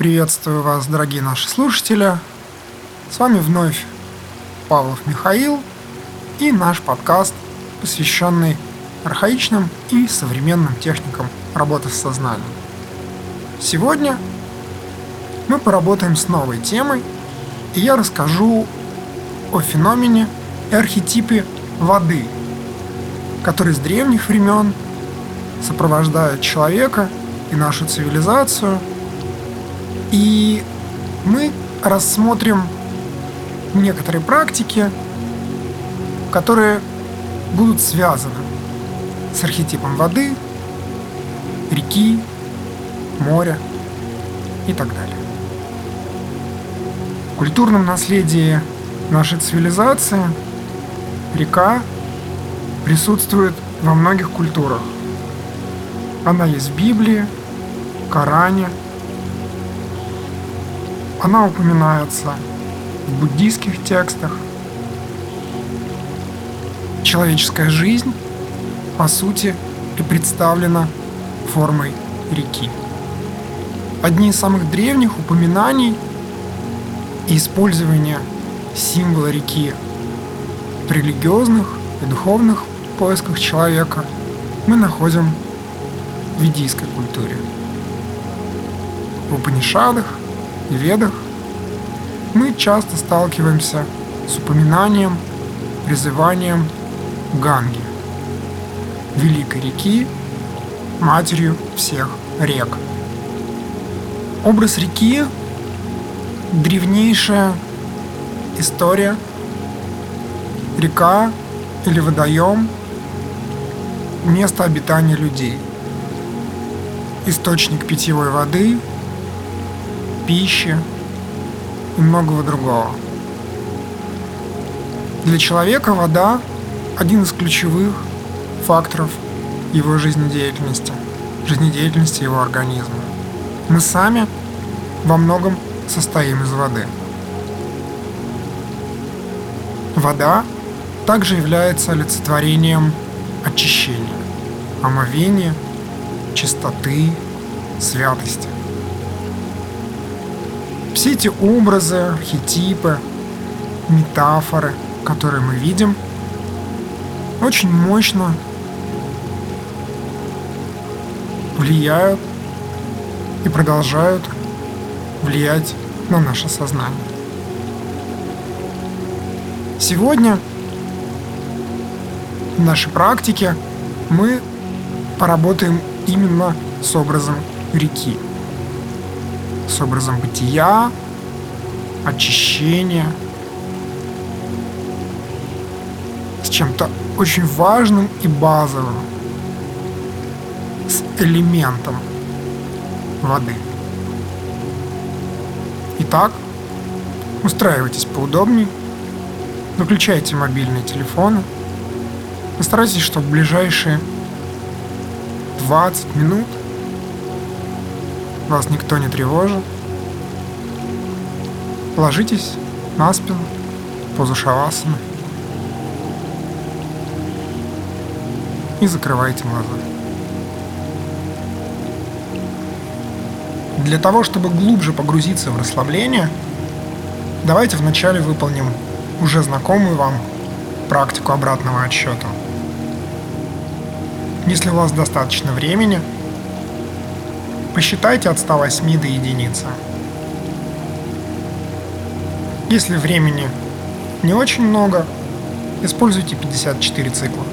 Приветствую 0.00 0.62
вас, 0.62 0.86
дорогие 0.86 1.20
наши 1.20 1.46
слушатели. 1.46 2.16
С 3.10 3.18
вами 3.18 3.38
вновь 3.38 3.84
Павлов 4.66 5.06
Михаил 5.06 5.60
и 6.38 6.52
наш 6.52 6.80
подкаст, 6.80 7.34
посвященный 7.82 8.56
архаичным 9.04 9.68
и 9.90 10.08
современным 10.08 10.74
техникам 10.76 11.26
работы 11.54 11.90
с 11.90 12.00
сознанием. 12.00 12.48
Сегодня 13.60 14.16
мы 15.48 15.58
поработаем 15.58 16.16
с 16.16 16.28
новой 16.28 16.56
темой, 16.60 17.02
и 17.74 17.80
я 17.80 17.94
расскажу 17.96 18.66
о 19.52 19.60
феномене 19.60 20.26
и 20.70 20.76
архетипе 20.76 21.44
воды, 21.78 22.24
который 23.44 23.74
с 23.74 23.78
древних 23.78 24.30
времен 24.30 24.72
сопровождает 25.62 26.40
человека 26.40 27.10
и 27.52 27.54
нашу 27.54 27.84
цивилизацию– 27.84 28.78
и 30.10 30.62
мы 31.24 31.52
рассмотрим 31.82 32.62
некоторые 33.74 34.22
практики, 34.22 34.90
которые 36.32 36.80
будут 37.54 37.80
связаны 37.80 38.34
с 39.34 39.44
архетипом 39.44 39.96
воды, 39.96 40.34
реки, 41.70 42.20
моря 43.20 43.58
и 44.66 44.72
так 44.72 44.88
далее. 44.88 45.16
В 47.34 47.38
культурном 47.38 47.86
наследии 47.86 48.60
нашей 49.10 49.38
цивилизации 49.38 50.22
река 51.34 51.82
присутствует 52.84 53.54
во 53.82 53.94
многих 53.94 54.30
культурах. 54.30 54.80
Она 56.24 56.44
есть 56.44 56.70
в 56.70 56.76
Библии, 56.76 57.24
Коране– 58.10 58.68
она 61.22 61.46
упоминается 61.46 62.34
в 63.06 63.20
буддийских 63.20 63.82
текстах. 63.84 64.32
Человеческая 67.02 67.68
жизнь, 67.68 68.12
по 68.96 69.06
сути, 69.06 69.54
и 69.98 70.02
представлена 70.02 70.88
формой 71.52 71.92
реки. 72.30 72.70
Одни 74.02 74.30
из 74.30 74.36
самых 74.36 74.70
древних 74.70 75.18
упоминаний 75.18 75.94
и 77.28 77.36
использования 77.36 78.18
символа 78.74 79.30
реки 79.30 79.74
в 80.88 80.92
религиозных 80.92 81.68
и 82.02 82.06
духовных 82.06 82.62
поисках 82.98 83.38
человека 83.38 84.06
мы 84.66 84.76
находим 84.76 85.30
в 86.38 86.42
ведийской 86.42 86.88
культуре. 86.88 87.36
В 89.28 89.34
Упанишадах 89.34 90.06
и 90.70 90.74
Ведах 90.74 91.12
мы 92.32 92.54
часто 92.54 92.96
сталкиваемся 92.96 93.84
с 94.28 94.36
упоминанием, 94.36 95.18
призыванием 95.84 96.66
Ганги, 97.42 97.80
великой 99.16 99.62
реки, 99.62 100.06
матерью 101.00 101.56
всех 101.76 102.08
рек. 102.40 102.68
Образ 104.44 104.78
реки– 104.78 105.24
древнейшая 106.52 107.52
история. 108.58 109.16
Река 110.78 111.32
или 111.84 111.98
водоем– 111.98 112.68
место 114.24 114.64
обитания 114.64 115.16
людей. 115.16 115.58
Источник 117.26 117.86
питьевой 117.86 118.30
воды– 118.30 118.78
пищи 120.30 120.76
и 121.98 122.00
многого 122.00 122.44
другого. 122.44 122.92
Для 125.24 125.38
человека 125.38 125.92
вода– 125.92 126.40
один 127.00 127.24
из 127.24 127.32
ключевых 127.32 127.92
факторов 128.64 129.10
его 129.72 129.98
жизнедеятельности, 129.98 130.92
жизнедеятельности 131.48 132.22
его 132.22 132.40
организма. 132.40 132.94
Мы 133.68 133.80
сами 133.80 134.28
во 135.04 135.16
многом 135.16 135.58
состоим 135.88 136.44
из 136.44 136.52
воды. 136.52 136.86
Вода 139.96 140.44
также 141.08 141.34
является 141.34 141.90
олицетворением 141.90 142.92
очищения, 143.44 144.14
омовения, 144.80 145.54
чистоты, 146.36 147.10
святости. 147.80 148.49
Все 151.00 151.12
эти 151.12 151.28
образы, 151.40 151.96
архетипы, 151.96 152.98
метафоры, 153.88 154.74
которые 155.02 155.40
мы 155.40 155.54
видим, 155.54 155.96
очень 157.40 157.70
мощно 157.70 158.34
влияют 161.56 162.20
и 163.46 163.48
продолжают 163.48 164.22
влиять 165.22 165.74
на 166.10 166.20
наше 166.20 166.50
сознание. 166.50 167.00
Сегодня 169.78 170.38
в 172.58 172.62
нашей 172.62 172.92
практике 172.92 173.54
мы 174.10 174.42
поработаем 175.18 175.80
именно 176.06 176.54
с 176.82 176.94
образом 176.94 177.36
реки 177.72 178.18
с 179.68 179.80
образом 179.80 180.18
бытия, 180.20 180.90
очищения, 182.04 183.06
с 186.42 186.48
чем-то 186.48 186.88
очень 187.18 187.46
важным 187.46 188.08
и 188.22 188.28
базовым, 188.28 188.94
с 190.88 191.02
элементом 191.22 191.96
воды. 193.22 193.54
Итак, 196.00 196.32
устраивайтесь 197.44 198.06
поудобнее, 198.06 198.66
выключайте 199.76 200.34
мобильные 200.34 200.82
телефоны, 200.82 201.42
постарайтесь, 202.58 203.02
чтобы 203.02 203.26
в 203.26 203.30
ближайшие 203.30 204.00
20 205.66 206.16
минут 206.16 206.46
вас 208.50 208.68
никто 208.68 208.98
не 208.98 209.08
тревожит. 209.08 209.62
Ложитесь 211.96 212.52
на 212.96 213.12
спину, 213.12 213.38
позу 214.16 214.34
шавасаны 214.34 214.96
и 218.80 218.86
закрывайте 218.86 219.44
глаза. 219.44 219.68
Для 223.84 223.98
того, 223.98 224.24
чтобы 224.24 224.48
глубже 224.48 224.92
погрузиться 224.92 225.50
в 225.50 225.58
расслабление, 225.58 226.28
давайте 227.44 227.76
вначале 227.76 228.20
выполним 228.20 228.66
уже 229.20 229.42
знакомую 229.42 229.96
вам 229.96 230.14
практику 230.88 231.32
обратного 231.32 231.84
отсчета. 231.84 232.26
Если 234.46 234.70
у 234.70 234.74
вас 234.74 234.90
достаточно 234.90 235.52
времени– 235.52 236.00
Посчитайте 237.74 238.28
от 238.28 238.38
108 238.38 239.00
до 239.00 239.06
единицы. 239.06 239.66
Если 242.68 242.96
времени 242.96 243.48
не 244.22 244.34
очень 244.34 244.64
много, 244.64 245.06
используйте 245.82 246.34
54 246.34 247.10
цикла. 247.10 247.44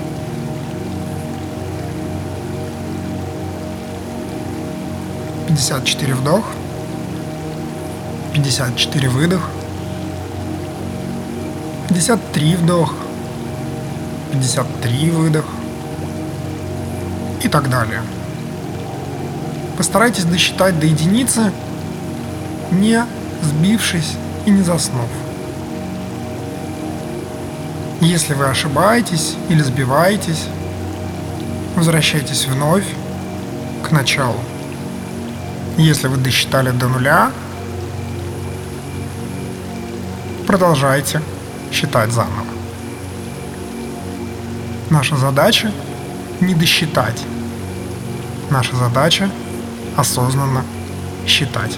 Пятьдесят 5.47 5.85
четыре 5.85 6.13
вдох, 6.13 6.45
пятьдесят 8.33 8.75
четыре 8.75 9.09
выдох, 9.09 9.49
пятьдесят 11.87 12.19
три 12.31 12.55
вдох, 12.55 12.93
пятьдесят 14.31 14.67
три 14.81 15.09
выдох 15.09 15.45
и 17.43 17.47
так 17.47 17.69
далее. 17.69 18.01
Постарайтесь 19.77 20.25
досчитать 20.25 20.79
до 20.79 20.87
единицы, 20.87 21.51
не 22.71 23.05
сбившись 23.43 24.15
и 24.45 24.49
не 24.49 24.63
заснув. 24.63 25.07
Если 28.01 28.33
вы 28.33 28.45
ошибаетесь 28.45 29.35
или 29.49 29.61
сбиваетесь, 29.61 30.45
возвращайтесь 31.75 32.45
вновь 32.45 32.85
к 33.87 33.91
началу. 33.91 34.39
Если 35.77 36.07
вы 36.07 36.17
досчитали 36.17 36.71
до 36.71 36.87
нуля, 36.87 37.31
продолжайте 40.47 41.21
считать 41.71 42.11
заново. 42.11 42.45
Наша 44.89 45.17
задача 45.17 45.71
не 46.41 46.55
досчитать. 46.55 47.21
Наша 48.49 48.75
задача 48.75 49.29
осознанно 49.97 50.63
считать. 51.25 51.77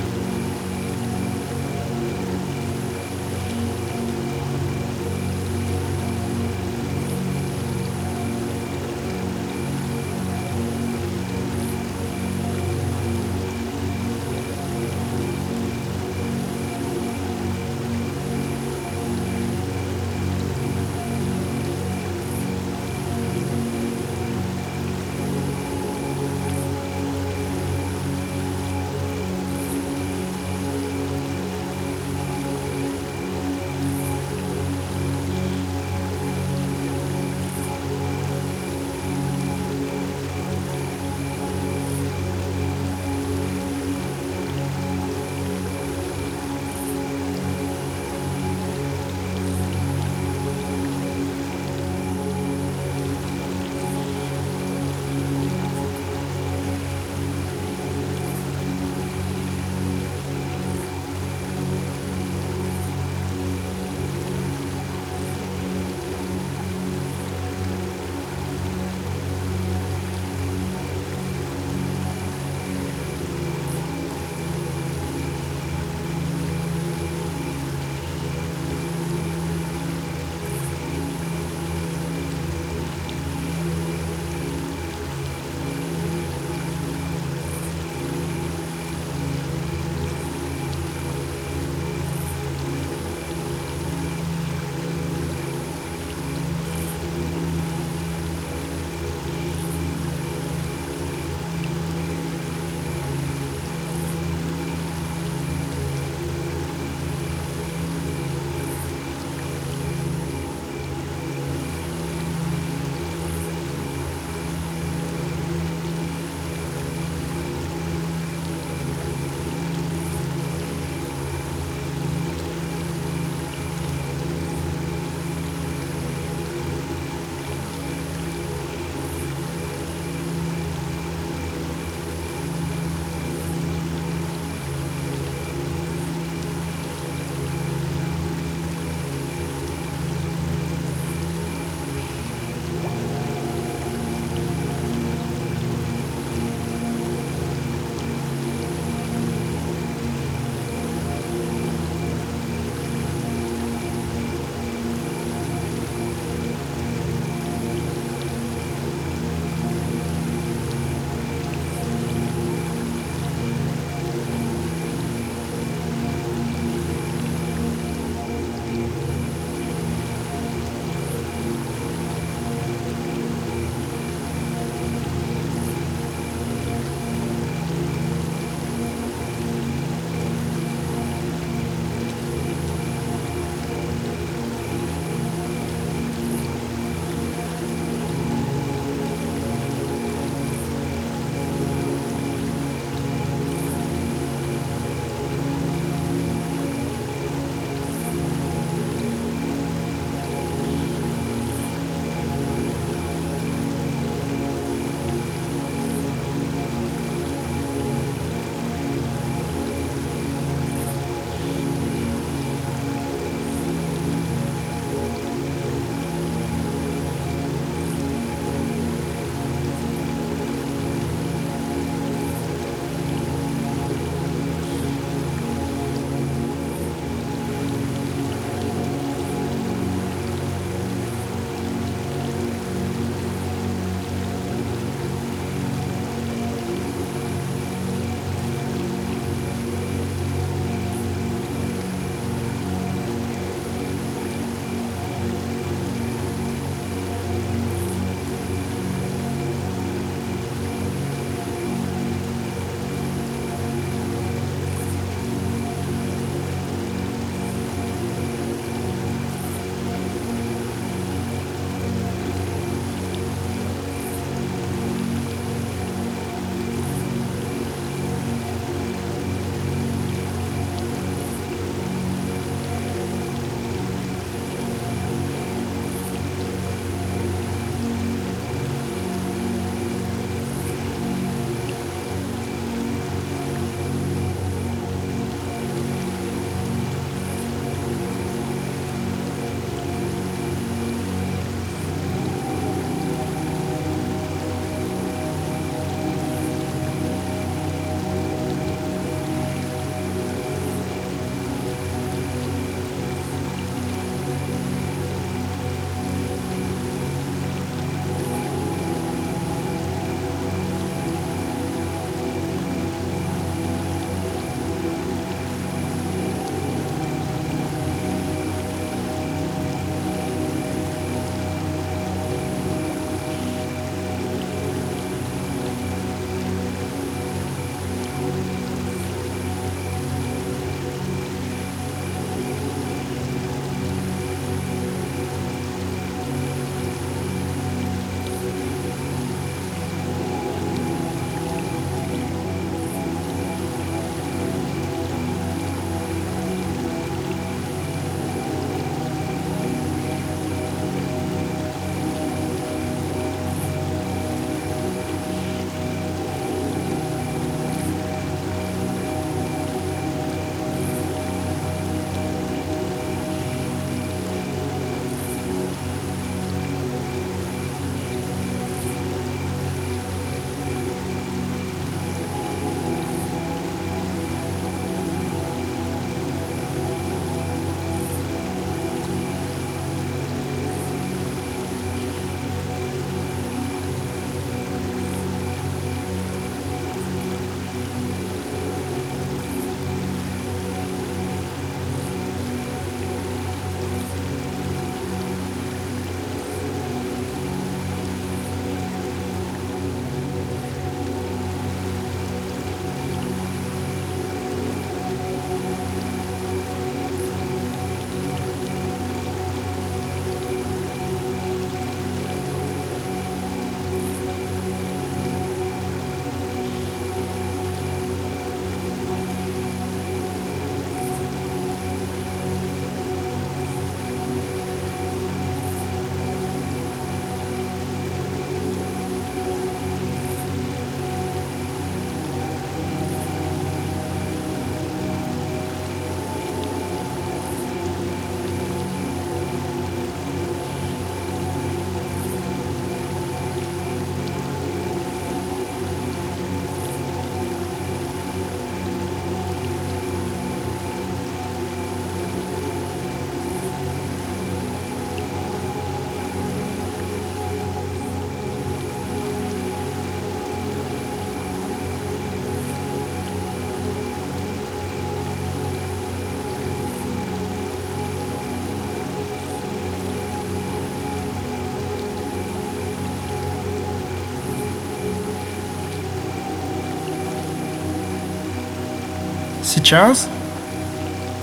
Сейчас 479.89 480.27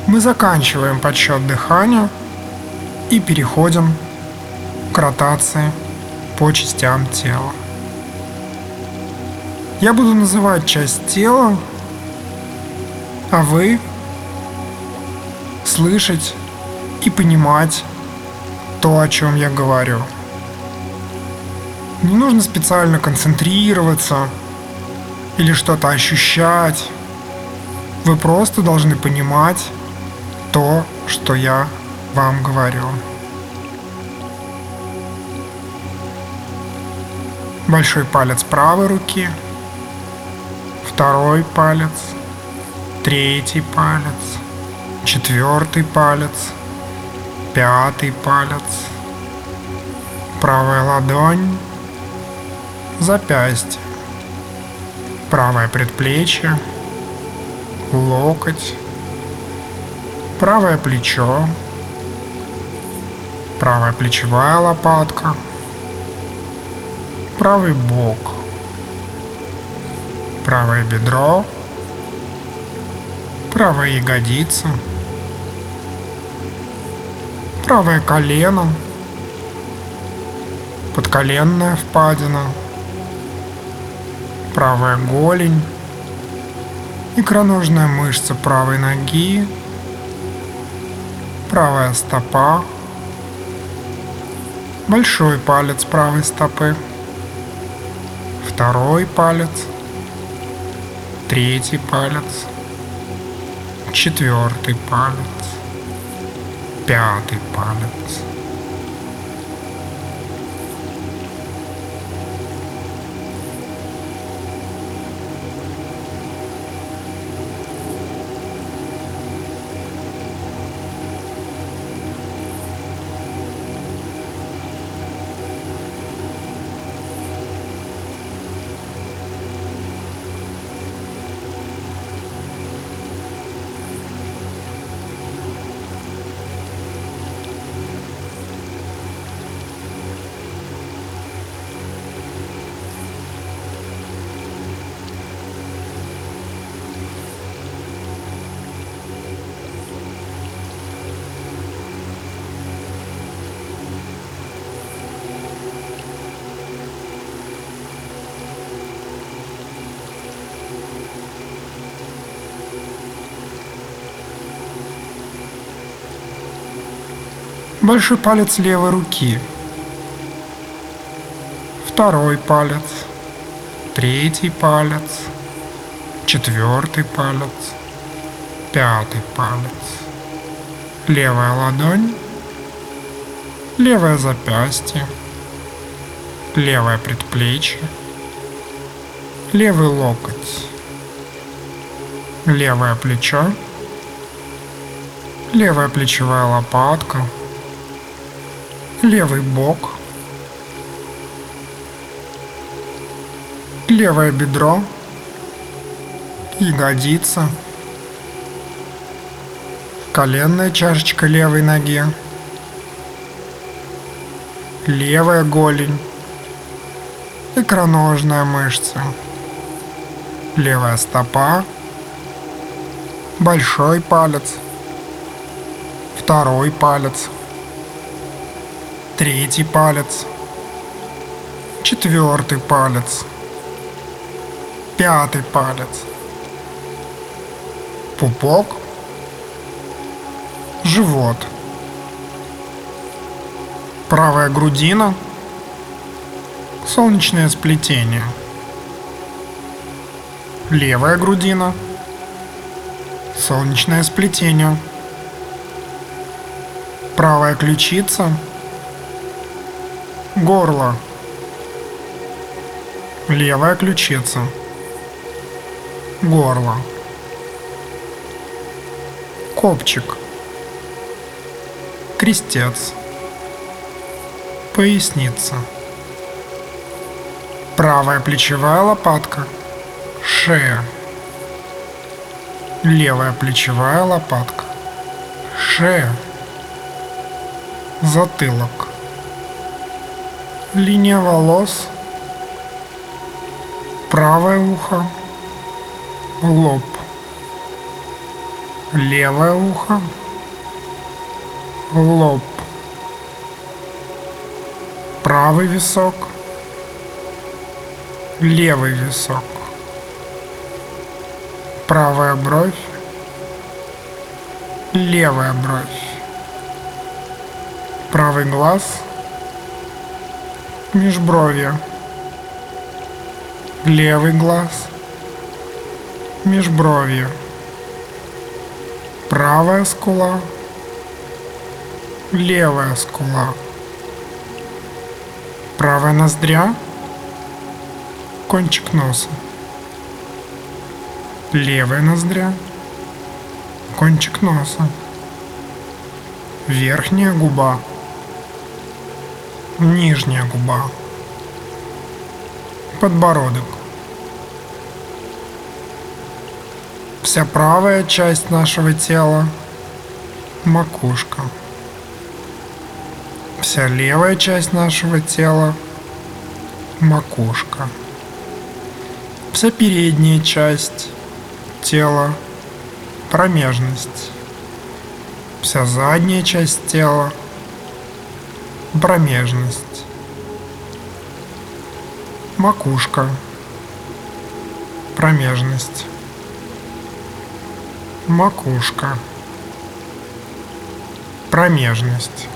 мы 0.06 0.20
заканчиваем 0.20 1.00
подсчет 1.00 1.44
дыхания 1.48 2.08
и 3.10 3.18
переходим 3.18 3.92
к 4.92 4.98
ротации 4.98 5.72
по 6.38 6.52
частям 6.52 7.08
тела. 7.08 7.50
Я 9.80 9.92
буду 9.92 10.14
называть 10.14 10.64
часть 10.64 11.04
тела, 11.08 11.58
а 13.32 13.42
вы 13.42 13.80
слышать 15.64 16.32
и 17.02 17.10
понимать 17.10 17.82
то, 18.80 19.00
о 19.00 19.08
чем 19.08 19.34
я 19.34 19.50
говорю. 19.50 19.98
Не 22.04 22.14
нужно 22.14 22.40
специально 22.40 23.00
концентрироваться 23.00 24.28
или 25.36 25.52
что-то 25.52 25.88
ощущать. 25.88 26.88
Вы 28.06 28.14
просто 28.14 28.62
должны 28.62 28.94
понимать 28.94 29.68
то, 30.52 30.84
что 31.08 31.34
я 31.34 31.66
вам 32.14 32.40
говорю. 32.40 32.84
Большой 37.66 38.04
палец 38.04 38.44
правой 38.44 38.86
руки, 38.86 39.28
второй 40.88 41.42
палец, 41.42 41.90
третий 43.02 43.60
палец, 43.60 44.38
четвертый 45.04 45.82
палец, 45.82 46.52
пятый 47.54 48.12
палец, 48.12 48.62
правая 50.40 50.84
ладонь, 50.84 51.58
запястье, 53.00 53.80
правое 55.28 55.66
предплечье, 55.66 56.56
локоть, 57.96 58.74
правое 60.38 60.78
плечо, 60.78 61.46
правая 63.58 63.92
плечевая 63.92 64.58
лопатка, 64.58 65.34
правый 67.38 67.72
бок, 67.72 68.18
правое 70.44 70.84
бедро, 70.84 71.44
правая 73.52 73.90
ягодица, 73.90 74.68
правое 77.64 78.00
колено, 78.00 78.66
подколенная 80.94 81.76
впадина, 81.76 82.44
правая 84.54 84.96
голень, 84.96 85.62
икроножная 87.16 87.87
мышца 87.87 88.35
правой 88.35 88.78
ноги, 88.78 89.46
правая 91.50 91.94
стопа, 91.94 92.62
большой 94.87 95.38
палец 95.38 95.85
правой 95.85 96.23
стопы, 96.23 96.76
второй 98.46 99.06
палец, 99.06 99.49
третий 101.28 101.78
палец, 101.78 102.44
четвертый 103.92 104.75
палец, 104.90 105.16
пятый 106.87 107.38
палец. 107.54 108.35
Большой 167.86 168.16
палец 168.16 168.58
левой 168.58 168.90
руки, 168.90 169.38
второй 171.86 172.36
палец, 172.36 172.82
третий 173.94 174.50
палец, 174.50 175.20
четвертый 176.26 177.04
палец, 177.04 177.74
пятый 178.72 179.20
палец, 179.36 179.84
левая 181.06 181.52
ладонь, 181.52 182.12
левое 183.78 184.18
запястье, 184.18 185.06
левое 186.56 186.98
предплечье, 186.98 187.78
левый 189.52 189.86
локоть, 189.86 190.66
левое 192.46 192.96
плечо, 192.96 193.44
левая 195.52 195.88
плечевая 195.88 196.46
лопатка– 196.46 197.24
левый 199.02 199.40
бок, 199.40 199.90
левое 203.88 204.32
бедро, 204.32 204.82
ягодица, 206.58 207.48
коленная 210.12 210.70
чашечка 210.70 211.26
левой 211.26 211.62
ноги, 211.62 212.02
левая 214.86 215.44
голень, 215.44 215.98
икроножная 217.54 218.44
мышца, 218.44 219.02
левая 220.56 220.96
стопа, 220.96 221.64
большой 223.40 224.00
палец, 224.00 224.54
второй 226.18 226.70
палец– 226.70 227.28
третий 229.16 229.64
палец, 229.64 230.26
четвертый 231.82 232.58
палец, 232.58 233.25
пятый 234.99 235.42
палец, 235.42 235.88
пупок, 238.18 238.66
живот, 240.84 241.38
правая 244.10 244.50
грудина, 244.50 245.14
солнечное 246.86 247.49
сплетение, 247.49 248.25
левая 250.69 251.17
грудина, 251.17 251.73
солнечное 253.34 254.02
сплетение, 254.02 254.76
правая 257.17 257.54
ключица– 257.54 258.30
Горло. 260.36 260.94
Левая 263.28 263.75
ключица. 263.75 264.40
Горло. 266.20 266.76
Копчик. 269.54 270.18
Крестец. 272.18 272.92
Поясница. 274.75 275.54
Правая 277.78 278.20
плечевая 278.20 278.82
лопатка. 278.82 279.46
Шея. 280.22 280.84
Левая 282.82 283.32
плечевая 283.32 284.04
лопатка. 284.04 284.64
Шея. 285.58 286.14
Затылок 288.02 288.85
линия 290.76 291.19
волос, 291.19 291.89
правое 294.10 294.58
ухо, 294.58 295.06
лоб, 296.43 296.82
левое 298.93 299.54
ухо, 299.54 300.00
лоб, 301.95 302.43
правый 305.23 305.67
висок, 305.67 306.15
левый 308.41 308.93
висок, 308.93 309.45
правая 311.86 312.34
бровь, 312.34 312.75
левая 314.93 315.54
бровь, 315.54 316.02
правый 318.12 318.45
глаз, 318.45 318.82
межбровье, 320.97 321.78
левый 323.85 324.32
глаз, 324.32 324.89
межбровье, 326.45 327.28
правая 329.28 329.85
скула, 329.85 330.41
левая 332.32 332.95
скула, 332.95 333.52
правая 335.76 336.15
ноздря, 336.15 336.75
кончик 338.49 338.95
носа, 338.95 339.28
левая 341.52 342.00
ноздря, 342.00 342.54
кончик 343.97 344.41
носа, 344.41 344.89
верхняя 346.69 347.35
губа, 347.35 347.80
нижняя 349.78 350.45
губа, 350.45 350.91
подбородок. 353.00 353.65
Вся 357.23 357.45
правая 357.45 358.04
часть 358.04 358.50
нашего 358.50 358.95
тела– 358.95 359.47
макушка. 360.65 361.43
Вся 363.60 363.89
левая 363.89 364.36
часть 364.36 364.73
нашего 364.73 365.21
тела– 365.21 365.75
макушка. 367.00 367.89
Вся 369.52 369.71
передняя 369.71 370.41
часть 370.41 371.08
тела– 371.82 372.32
промежность. 373.30 374.30
Вся 375.60 375.84
задняя 375.84 376.43
часть 376.43 376.86
тела– 376.86 377.32
промежность. 378.92 380.04
Макушка. 382.56 383.28
Промежность 385.16 386.06
макушка, 388.28 389.16
промежность, 391.50 392.49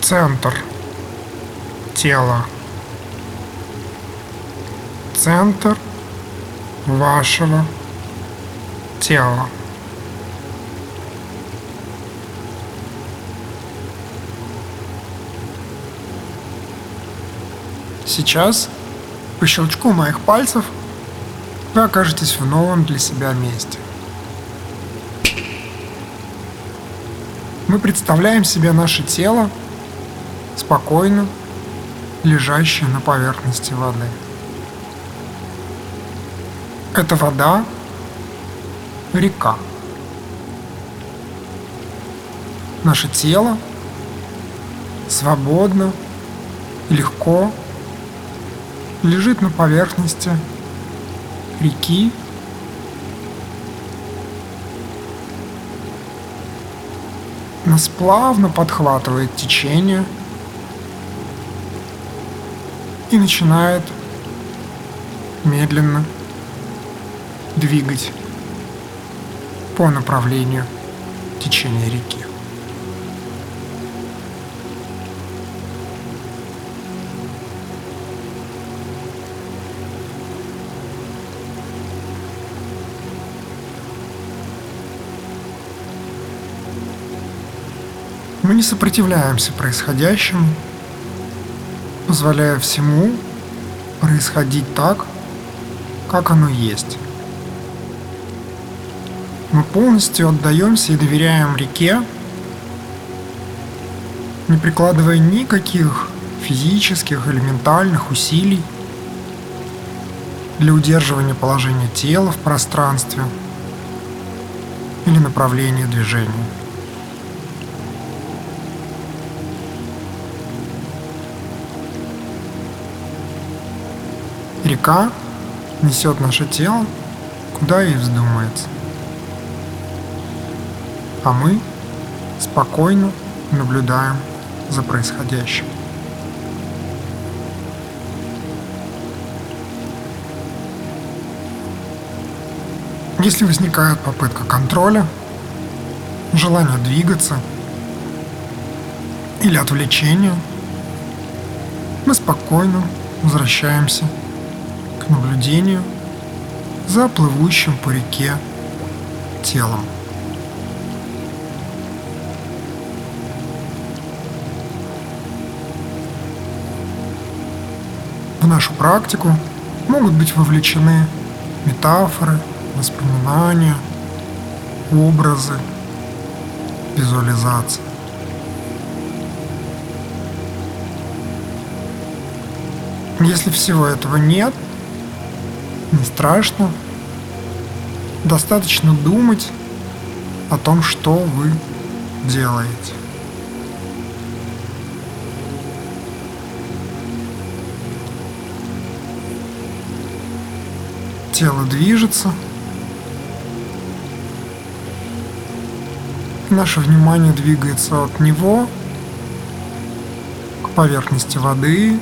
центр 0.00 0.54
тела, 1.94 2.44
центр 5.14 5.78
вашего 6.86 7.64
тела. 9.00 9.48
Сейчас 18.06 18.68
по 19.40 19.46
щелчку 19.46 19.92
моих 19.92 20.20
пальцев– 20.20 20.64
вы 21.74 21.82
окажетесь 21.82 22.38
в 22.38 22.46
новом 22.46 22.84
для 22.84 22.98
себя 22.98 23.32
месте. 23.32 23.78
Мы 27.66 27.80
представляем 27.80 28.44
себе 28.44 28.72
наше 28.72 29.02
тело 29.02 29.50
спокойно 30.56 31.26
лежащее 32.22 32.88
на 32.88 33.00
поверхности 33.00 33.72
воды. 33.72 34.06
Это 36.94 37.16
вода– 37.16 37.64
река. 39.12 39.56
Наше 42.84 43.08
тело 43.08 43.58
свободно 45.08 45.92
легко 46.88 47.50
лежит 49.04 49.42
на 49.42 49.50
поверхности 49.50 50.30
реки 51.60 52.10
нас 57.66 57.88
плавно 57.88 58.48
подхватывает 58.48 59.34
течение 59.36 60.04
и 63.10 63.18
начинает 63.18 63.82
медленно 65.44 66.02
двигать 67.56 68.10
по 69.76 69.90
направлению 69.90 70.64
течения 71.40 71.90
реки. 71.90 72.23
Мы 88.44 88.52
не 88.52 88.62
сопротивляемся 88.62 89.52
происходящему, 89.52 90.46
позволяя 92.06 92.58
всему 92.58 93.10
происходить 94.02 94.66
так, 94.74 95.06
как 96.10 96.30
оно 96.30 96.50
есть. 96.50 96.98
Мы 99.50 99.64
полностью 99.64 100.28
отдаемся 100.28 100.92
и 100.92 100.96
доверяем 100.96 101.56
реке, 101.56 102.02
не 104.48 104.58
прикладывая 104.58 105.16
никаких 105.16 106.08
физических 106.42 107.26
или 107.26 107.40
ментальных 107.40 108.10
усилий 108.10 108.60
для 110.58 110.74
удерживания 110.74 111.34
положения 111.34 111.88
тела 111.94 112.30
в 112.30 112.36
пространстве 112.36 113.22
или 115.06 115.16
направления 115.16 115.86
движения. 115.86 116.44
Река 124.64 125.10
несет 125.82 126.20
наше 126.20 126.46
тело, 126.46 126.86
куда 127.58 127.82
ей 127.82 127.96
вздумается. 127.96 128.64
А 131.22 131.34
мы 131.34 131.60
спокойно 132.40 133.12
наблюдаем 133.52 134.16
за 134.70 134.82
происходящим. 134.82 135.66
Если 143.18 143.44
возникает 143.44 144.00
попытка 144.00 144.44
контроля, 144.44 145.06
желание 146.32 146.78
двигаться 146.78 147.38
или 149.42 149.58
отвлечение, 149.58 150.34
мы 152.06 152.14
спокойно 152.14 152.82
возвращаемся 153.22 154.04
наблюдению 155.10 155.82
за 156.88 157.08
плывущим 157.08 157.76
по 157.78 157.90
реке 157.90 158.36
телом. 159.42 159.84
В 168.40 168.46
нашу 168.46 168.72
практику 168.74 169.30
могут 169.88 170.12
быть 170.12 170.36
вовлечены 170.36 171.06
метафоры, 171.64 172.38
воспоминания, 172.76 173.74
образы, 174.92 175.54
визуализация. 176.96 177.82
Если 183.20 183.48
всего 183.50 183.86
этого 183.86 184.16
нет, 184.16 184.52
не 185.92 186.04
страшно. 186.04 186.70
Достаточно 188.24 188.94
думать 188.94 189.48
о 190.50 190.58
том, 190.58 190.82
что 190.82 191.14
вы 191.14 191.50
делаете. 192.24 192.92
Тело 201.32 201.64
движется. 201.64 202.30
Наше 206.50 206.78
внимание 206.78 207.32
двигается 207.32 208.04
от 208.04 208.20
него 208.20 208.68
к 210.62 210.70
поверхности 210.70 211.38
воды, 211.38 211.98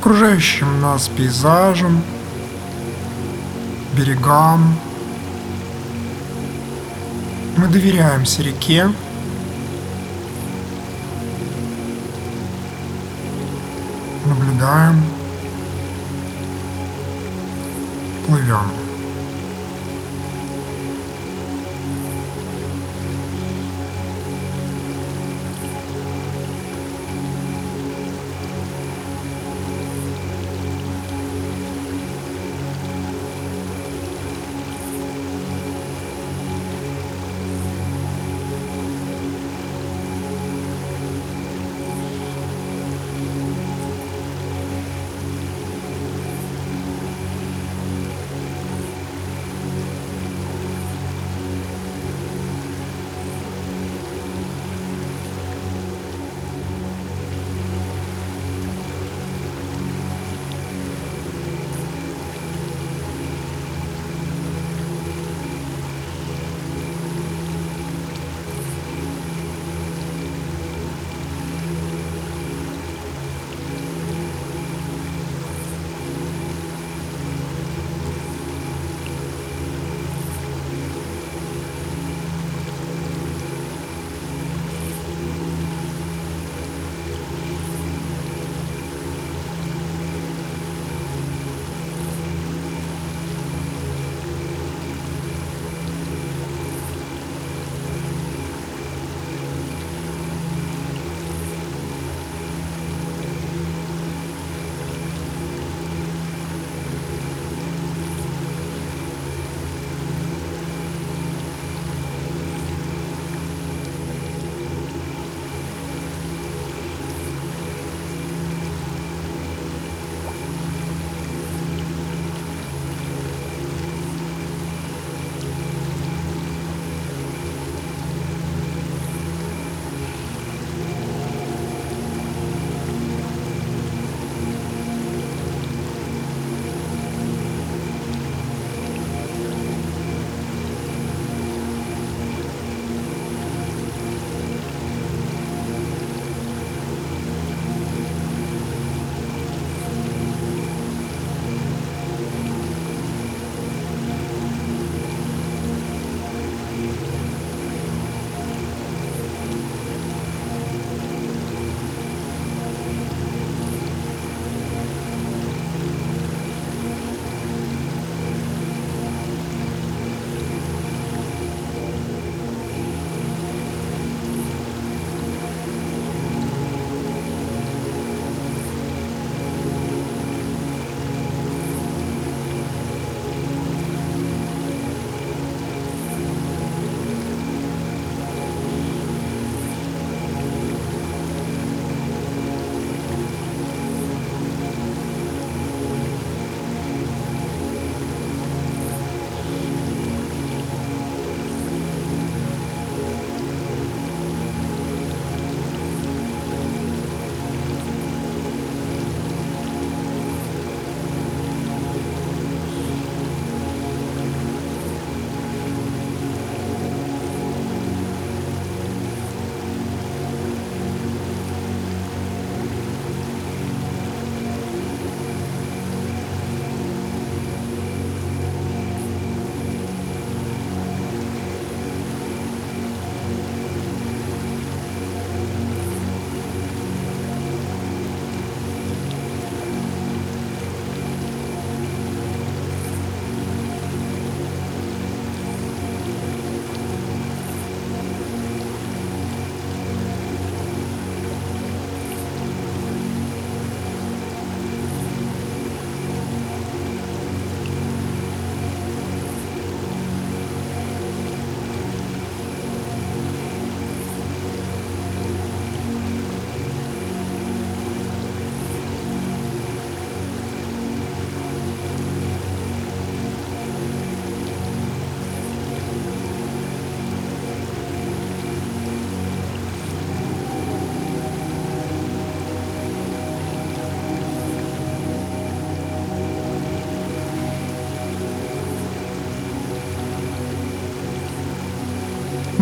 окружающим 0.00 0.80
нас 0.80 1.08
пейзажем, 1.08 2.02
берегам. 3.94 4.78
Мы 7.56 7.68
доверяемся 7.68 8.42
реке, 8.42 8.90
наблюдаем, 14.26 15.02
плывем. 18.26 18.83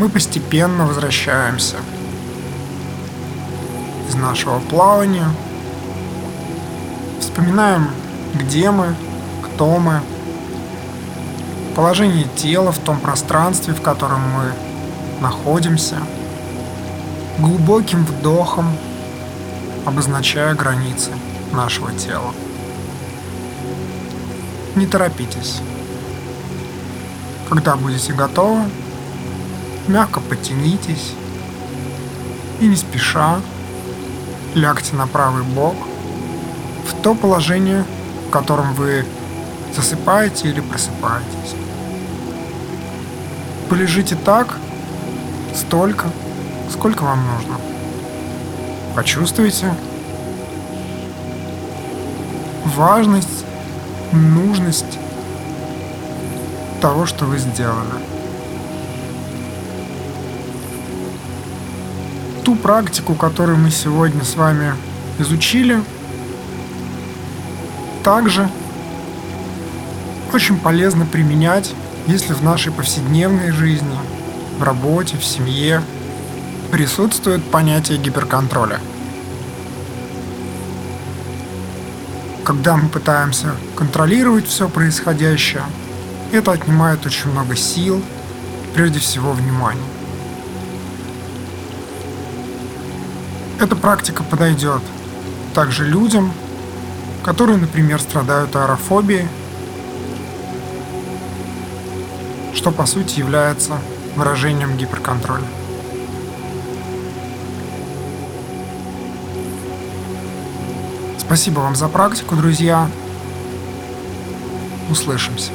Мы 0.02 0.08
постепенно 0.08 0.84
возвращаемся 0.84 1.76
из 4.08 4.16
нашего 4.16 4.58
плавания, 4.58 5.28
вспоминаем, 7.20 7.88
где 8.34 8.72
мы, 8.72 8.96
кто 9.44 9.78
мы, 9.78 10.00
положение 11.76 12.26
тела 12.34 12.72
в 12.72 12.80
том 12.80 12.98
пространстве, 12.98 13.74
в 13.74 13.80
котором 13.80 14.22
мы 14.22 14.52
находимся, 15.20 15.98
глубоким 17.38 18.04
вдохом 18.04 18.76
обозначая 19.86 20.56
границы 20.56 21.12
нашего 21.52 21.92
тела. 21.92 22.34
Не 24.74 24.86
торопитесь. 24.86 25.60
Когда 27.48 27.76
будете 27.76 28.12
готовы, 28.12 28.64
мягко 29.88 30.20
потянитесь 30.20 31.14
и 32.60 32.66
не 32.66 32.76
спеша 32.76 33.40
лягте 34.54 34.94
на 34.96 35.06
правый 35.06 35.42
бок 35.42 35.74
в 36.86 37.02
то 37.02 37.14
положение, 37.14 37.84
в 38.28 38.30
котором 38.30 38.74
вы 38.74 39.04
засыпаете 39.74 40.48
или 40.48 40.60
просыпаетесь. 40.60 41.56
Полежите 43.68 44.16
так 44.16 44.56
столько, 45.54 46.06
сколько 46.70 47.02
вам 47.02 47.20
нужно. 47.34 47.56
Почувствуйте 48.94 49.74
важность, 52.64 53.44
нужность 54.12 54.98
того, 56.80 57.06
что 57.06 57.24
вы 57.24 57.38
сделали. 57.38 58.11
Практику, 62.62 63.14
которую 63.14 63.58
мы 63.58 63.70
сегодня 63.70 64.24
с 64.24 64.36
вами 64.36 64.74
изучили, 65.18 65.82
также 68.04 68.48
очень 70.32 70.58
полезно 70.58 71.04
применять, 71.04 71.74
если 72.06 72.32
в 72.32 72.42
нашей 72.42 72.72
повседневной 72.72 73.50
жизни, 73.50 73.98
в 74.58 74.62
работе, 74.62 75.16
в 75.16 75.24
семье 75.24 75.82
присутствует 76.70 77.44
понятие 77.44 77.98
гиперконтроля. 77.98 78.80
Когда 82.44 82.76
мы 82.76 82.88
пытаемся 82.88 83.54
контролировать 83.76 84.48
все 84.48 84.68
происходящее, 84.68 85.64
это 86.32 86.52
отнимает 86.52 87.04
очень 87.06 87.30
много 87.30 87.54
сил, 87.54 88.02
прежде 88.74 88.98
всего 89.00 89.32
внимания. 89.32 89.80
Эта 93.62 93.76
практика 93.76 94.24
подойдет 94.24 94.82
также 95.54 95.86
людям, 95.86 96.32
которые, 97.22 97.58
например, 97.58 98.00
страдают 98.00 98.56
аэрофобией, 98.56 99.28
что 102.54 102.72
по 102.72 102.86
сути 102.86 103.20
является 103.20 103.78
выражением 104.16 104.76
гиперконтроля. 104.76 105.44
Спасибо 111.20 111.60
вам 111.60 111.76
за 111.76 111.86
практику, 111.86 112.34
друзья. 112.34 112.90
Услышимся. 114.90 115.52